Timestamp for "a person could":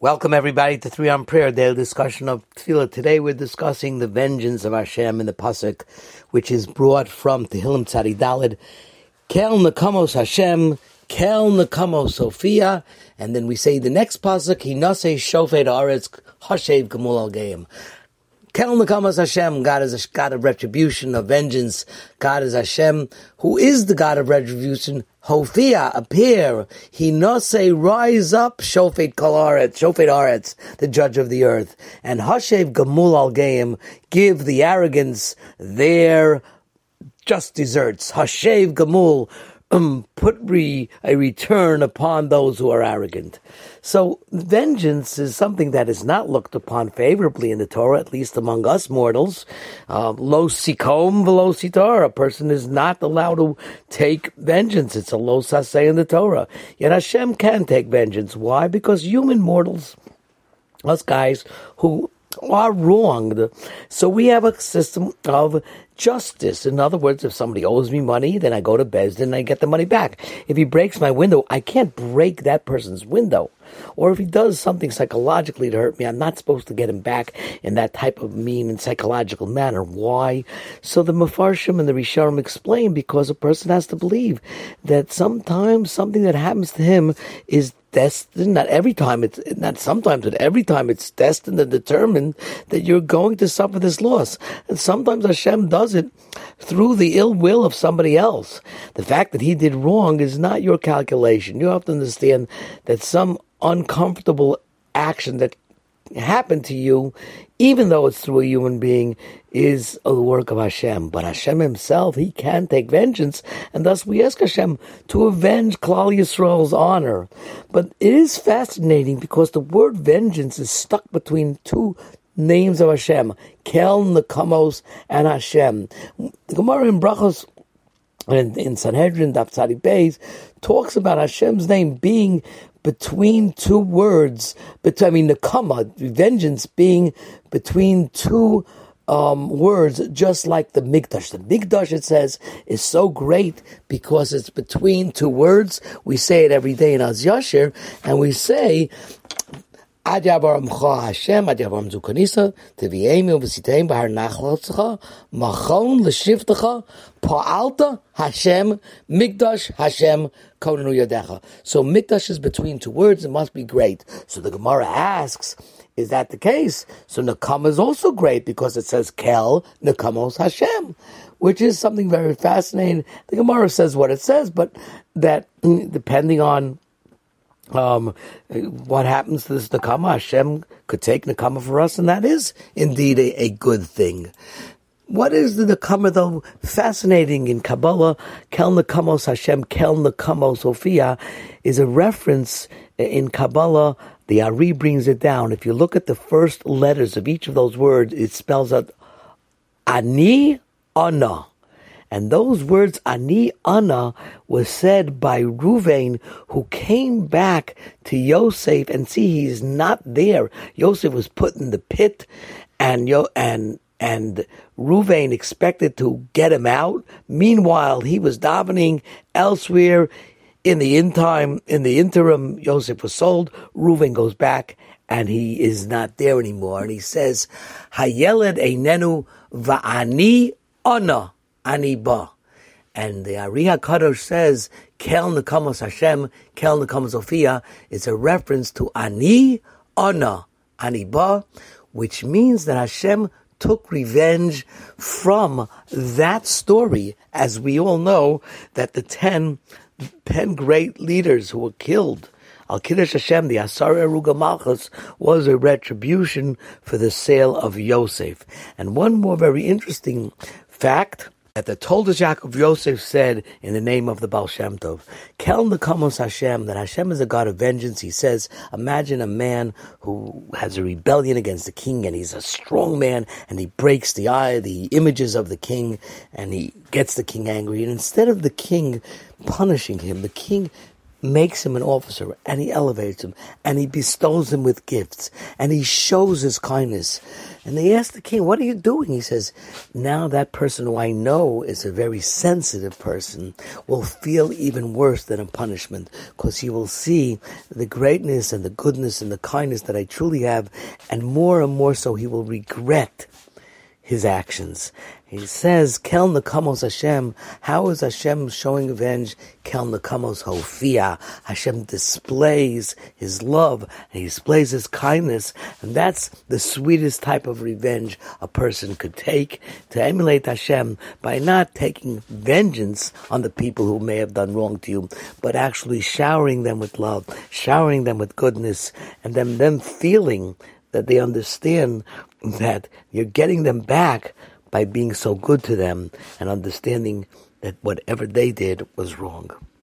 318.40-319.16